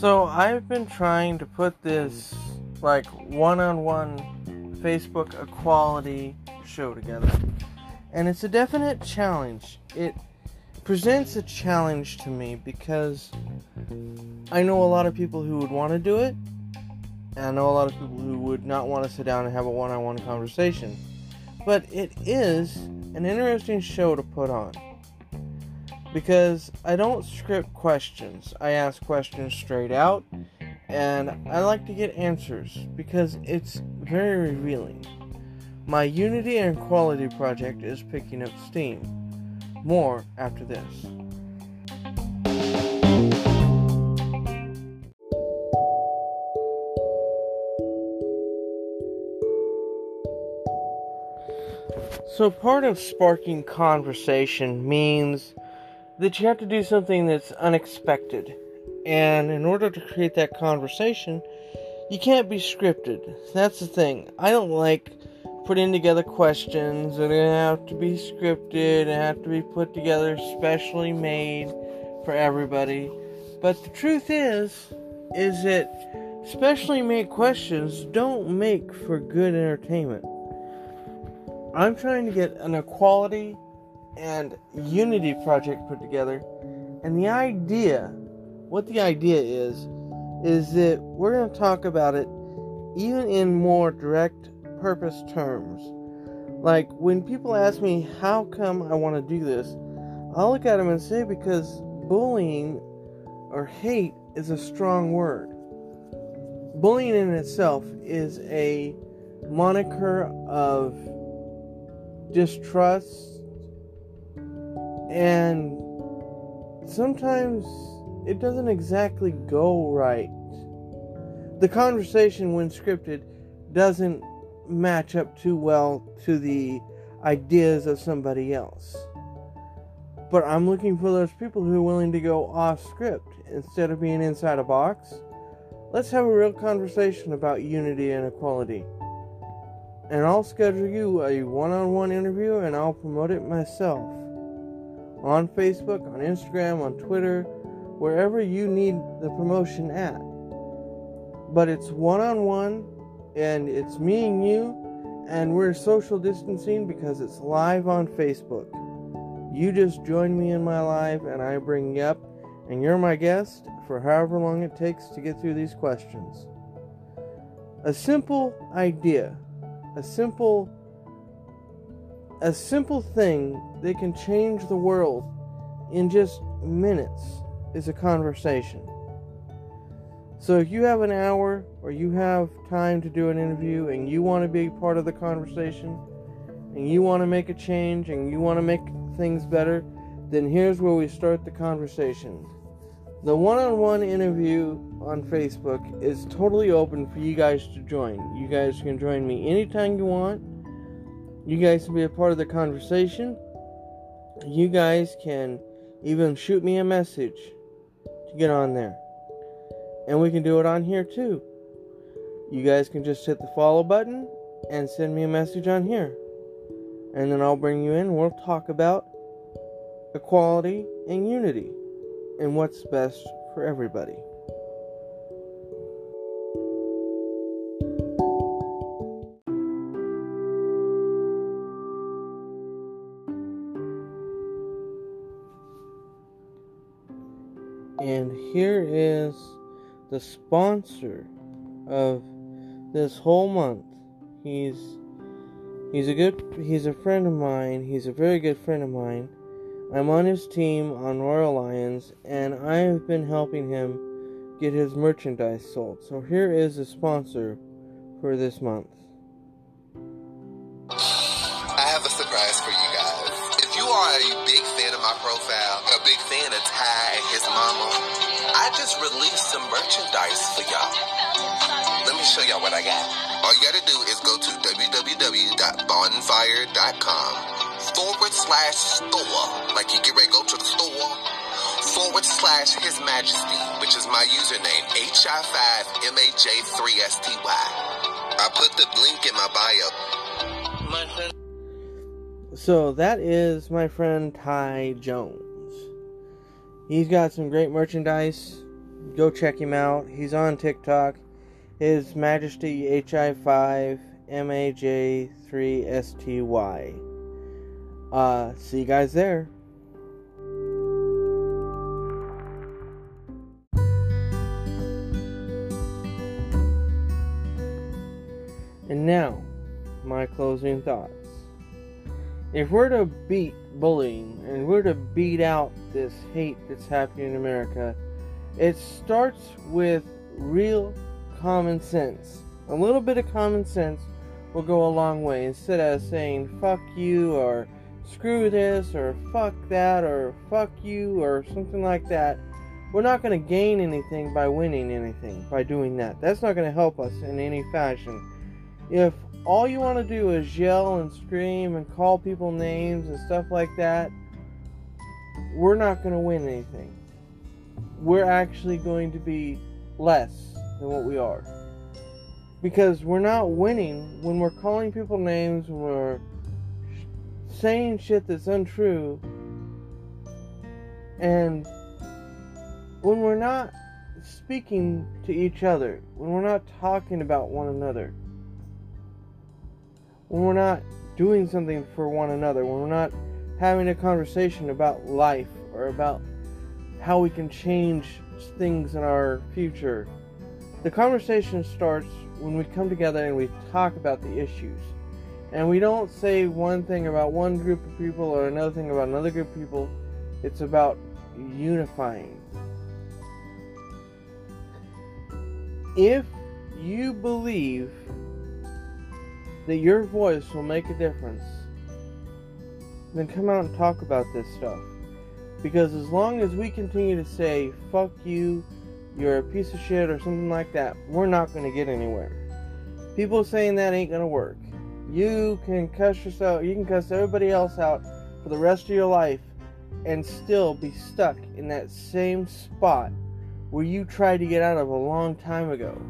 [0.00, 2.32] So I've been trying to put this
[2.80, 7.30] like one-on-one Facebook equality show together.
[8.12, 9.80] And it's a definite challenge.
[9.96, 10.14] It
[10.84, 13.30] presents a challenge to me because
[14.52, 16.36] I know a lot of people who would want to do it,
[17.36, 19.54] and I know a lot of people who would not want to sit down and
[19.54, 20.96] have a one on one conversation.
[21.66, 24.72] But it is an interesting show to put on
[26.12, 28.54] because I don't script questions.
[28.60, 30.24] I ask questions straight out,
[30.88, 35.04] and I like to get answers because it's very revealing.
[35.86, 39.00] My Unity and Quality project is picking up steam.
[39.84, 41.06] More after this.
[52.36, 55.54] So, part of sparking conversation means
[56.18, 58.54] that you have to do something that's unexpected.
[59.06, 61.40] And in order to create that conversation,
[62.10, 63.20] you can't be scripted.
[63.54, 64.30] That's the thing.
[64.38, 65.12] I don't like
[65.66, 71.12] putting together questions that have to be scripted and have to be put together specially
[71.12, 71.68] made
[72.24, 73.10] for everybody.
[73.60, 74.86] But the truth is,
[75.34, 80.24] is that specially made questions don't make for good entertainment.
[81.74, 83.56] I'm trying to get an equality
[84.16, 86.42] and unity project put together,
[87.04, 88.08] and the idea,
[88.68, 89.88] what the idea is,
[90.44, 92.28] is that we're going to talk about it
[92.96, 94.50] even in more direct
[94.80, 95.82] purpose terms.
[96.62, 99.68] Like when people ask me how come I want to do this,
[100.36, 102.80] I'll look at them and say because bullying
[103.50, 105.50] or hate is a strong word.
[106.80, 108.94] Bullying in itself is a
[109.48, 110.94] moniker of
[112.32, 113.37] distrust
[115.10, 115.72] and
[116.88, 117.64] sometimes
[118.26, 120.30] it doesn't exactly go right.
[121.60, 123.22] The conversation, when scripted,
[123.72, 124.22] doesn't
[124.68, 126.80] match up too well to the
[127.24, 128.96] ideas of somebody else.
[130.30, 134.00] But I'm looking for those people who are willing to go off script instead of
[134.00, 135.14] being inside a box.
[135.90, 138.84] Let's have a real conversation about unity and equality.
[140.10, 144.17] And I'll schedule you a one on one interview and I'll promote it myself.
[145.22, 147.42] On Facebook, on Instagram, on Twitter,
[147.98, 150.18] wherever you need the promotion at.
[151.52, 152.84] But it's one on one
[153.38, 158.66] and it's me and you, and we're social distancing because it's live on Facebook.
[159.54, 162.18] You just join me in my live, and I bring you up,
[162.68, 166.46] and you're my guest for however long it takes to get through these questions.
[167.84, 169.36] A simple idea,
[169.96, 170.68] a simple
[172.40, 175.24] a simple thing that can change the world
[175.92, 177.42] in just minutes
[177.74, 178.86] is a conversation.
[180.38, 184.08] So if you have an hour or you have time to do an interview and
[184.08, 185.98] you want to be part of the conversation
[186.76, 188.82] and you want to make a change and you want to make
[189.16, 189.84] things better,
[190.30, 192.46] then here's where we start the conversation.
[193.24, 198.36] The one on one interview on Facebook is totally open for you guys to join.
[198.36, 200.57] You guys can join me anytime you want.
[201.48, 203.34] You guys can be a part of the conversation.
[204.46, 205.58] You guys can
[206.02, 207.38] even shoot me a message
[208.04, 208.94] to get on there.
[210.08, 211.40] And we can do it on here too.
[212.52, 214.28] You guys can just hit the follow button
[214.70, 216.14] and send me a message on here.
[217.14, 218.14] And then I'll bring you in.
[218.14, 219.06] We'll talk about
[220.14, 221.70] equality and unity
[222.40, 224.16] and what's best for everybody.
[238.00, 239.34] And here is
[240.10, 241.26] the sponsor
[241.88, 242.22] of
[242.92, 243.84] this whole month.
[244.44, 244.78] He's
[245.92, 247.84] he's a good he's a friend of mine.
[247.84, 249.28] He's a very good friend of mine.
[249.92, 254.94] I'm on his team on Royal Lions and I have been helping him get his
[254.94, 256.02] merchandise sold.
[256.02, 257.58] So here is the sponsor
[258.20, 258.86] for this month.
[266.18, 267.88] Big fan of Ty and his mama,
[268.54, 270.94] I just released some merchandise for y'all.
[272.06, 273.08] Let me show y'all what I got.
[273.44, 277.34] All you gotta do is go to www.bonfire.com
[277.94, 279.74] forward slash store.
[279.74, 281.16] Like you get ready to go to the store.
[281.94, 287.72] Forward slash His Majesty, which is my username, HI5MAJ3STY.
[288.40, 289.90] I put the link in my bio.
[290.90, 291.32] My friend.
[292.54, 295.47] So that is my friend Ty Jones.
[296.88, 298.62] He's got some great merchandise.
[299.14, 300.08] Go check him out.
[300.08, 301.16] He's on TikTok.
[301.78, 304.00] His Majesty HI5
[304.30, 306.98] MAJ3STY.
[308.10, 309.50] Uh, see you guys there.
[318.88, 319.42] And now,
[320.04, 321.12] my closing thoughts.
[322.54, 327.36] If we're to beat bullying and we're to beat out this hate that's happening in
[327.36, 327.94] America,
[328.58, 330.04] it starts with
[330.36, 330.94] real
[331.40, 332.42] common sense.
[332.68, 334.00] A little bit of common sense
[334.52, 337.68] will go a long way instead of saying fuck you or
[338.04, 342.38] screw this or fuck that or fuck you or something like that.
[342.92, 346.20] We're not going to gain anything by winning anything by doing that.
[346.20, 348.32] That's not going to help us in any fashion.
[348.90, 349.12] If
[349.44, 353.46] all you want to do is yell and scream and call people names and stuff
[353.50, 354.10] like that,
[355.54, 356.96] we're not going to win anything.
[358.00, 359.58] We're actually going to be
[359.98, 361.44] less than what we are.
[362.62, 366.20] Because we're not winning when we're calling people names, when we're
[367.48, 369.20] saying shit that's untrue,
[371.20, 371.66] and
[373.02, 373.72] when we're not
[374.22, 378.12] speaking to each other, when we're not talking about one another
[380.28, 380.82] when we're not
[381.16, 383.12] doing something for one another, when we're not
[383.58, 386.20] having a conversation about life or about
[387.00, 388.20] how we can change
[388.56, 390.06] things in our future.
[390.82, 392.06] The conversation starts
[392.38, 394.80] when we come together and we talk about the issues.
[395.52, 399.08] And we don't say one thing about one group of people or another thing about
[399.08, 399.88] another group of people.
[400.42, 400.98] It's about
[401.36, 402.40] unifying.
[405.96, 406.26] If
[406.78, 407.90] you believe
[409.66, 411.42] that your voice will make a difference,
[413.14, 414.80] then come out and talk about this stuff.
[415.62, 418.64] Because as long as we continue to say, fuck you,
[419.16, 422.30] you're a piece of shit, or something like that, we're not going to get anywhere.
[423.16, 424.56] People saying that ain't going to work.
[425.10, 428.02] You can cuss yourself, you can cuss everybody else out
[428.42, 429.40] for the rest of your life
[430.04, 433.10] and still be stuck in that same spot
[433.70, 436.00] where you tried to get out of a long time ago.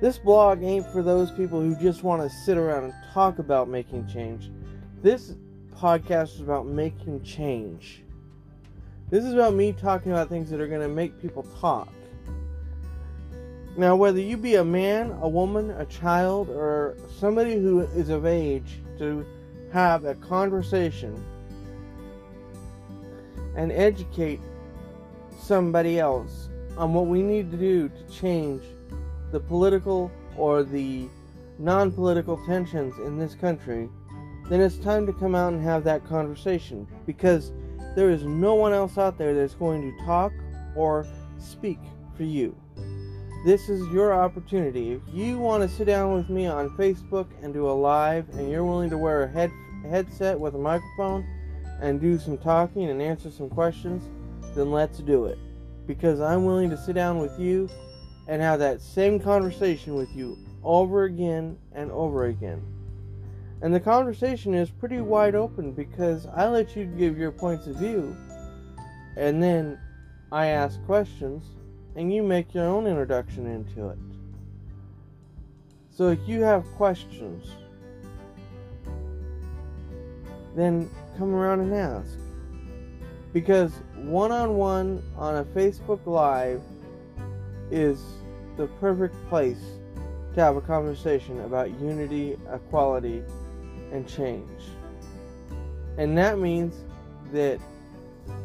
[0.00, 3.68] This blog ain't for those people who just want to sit around and talk about
[3.68, 4.50] making change.
[5.02, 5.34] This
[5.76, 8.02] podcast is about making change.
[9.10, 11.92] This is about me talking about things that are going to make people talk.
[13.76, 18.24] Now, whether you be a man, a woman, a child, or somebody who is of
[18.24, 19.26] age to
[19.72, 21.22] have a conversation
[23.56, 24.40] and educate
[25.38, 28.62] somebody else on what we need to do to change
[29.32, 31.08] the political or the
[31.58, 33.88] non political tensions in this country,
[34.48, 37.52] then it's time to come out and have that conversation because
[37.96, 40.32] there is no one else out there that's going to talk
[40.76, 41.06] or
[41.38, 41.78] speak
[42.16, 42.56] for you.
[43.44, 44.92] This is your opportunity.
[44.92, 48.50] If you want to sit down with me on Facebook and do a live and
[48.50, 49.52] you're willing to wear a head,
[49.88, 51.26] headset with a microphone
[51.80, 54.08] and do some talking and answer some questions,
[54.54, 55.38] then let's do it.
[55.86, 57.68] Because I'm willing to sit down with you
[58.28, 62.62] and have that same conversation with you over again and over again.
[63.62, 67.76] And the conversation is pretty wide open because I let you give your points of
[67.76, 68.16] view
[69.16, 69.78] and then
[70.32, 71.44] I ask questions
[71.96, 73.98] and you make your own introduction into it.
[75.90, 77.46] So if you have questions,
[80.56, 82.18] then come around and ask.
[83.32, 86.62] Because one on one on a Facebook Live
[87.70, 88.00] is
[88.56, 89.62] the perfect place
[90.34, 93.22] to have a conversation about unity, equality,
[93.92, 94.62] and change.
[95.98, 96.74] And that means
[97.32, 97.60] that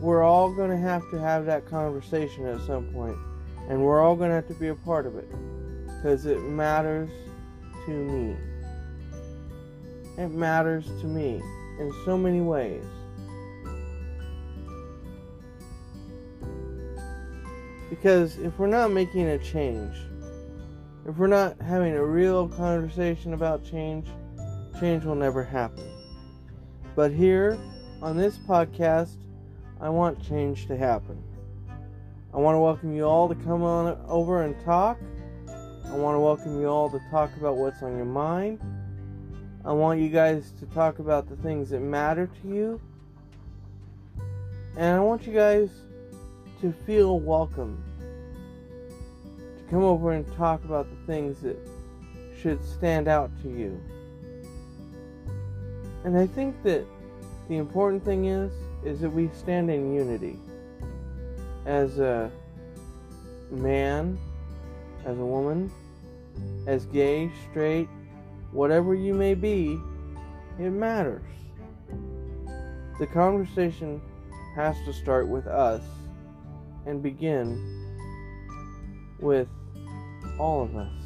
[0.00, 3.16] we're all going to have to have that conversation at some point,
[3.68, 5.28] and we're all going to have to be a part of it
[5.86, 7.10] because it matters
[7.86, 8.36] to me.
[10.16, 11.42] It matters to me
[11.80, 12.84] in so many ways.
[17.90, 19.96] Because if we're not making a change,
[21.06, 24.08] if we're not having a real conversation about change,
[24.78, 25.84] change will never happen.
[26.94, 27.58] But here
[28.02, 29.16] on this podcast,
[29.80, 31.22] I want change to happen.
[32.32, 34.98] I want to welcome you all to come on over and talk.
[35.48, 38.60] I want to welcome you all to talk about what's on your mind.
[39.64, 42.80] I want you guys to talk about the things that matter to you.
[44.76, 45.70] And I want you guys
[46.60, 47.82] to feel welcome.
[49.58, 51.56] To come over and talk about the things that
[52.40, 53.80] should stand out to you.
[56.04, 56.84] And I think that
[57.48, 58.52] the important thing is
[58.84, 60.38] is that we stand in unity
[61.64, 62.30] as a
[63.50, 64.18] man,
[65.06, 65.70] as a woman,
[66.66, 67.88] as gay, straight,
[68.52, 69.78] whatever you may be,
[70.58, 71.24] it matters.
[72.98, 74.00] The conversation
[74.54, 75.82] has to start with us
[76.86, 77.58] and begin
[79.18, 79.48] with
[80.38, 81.03] all of us.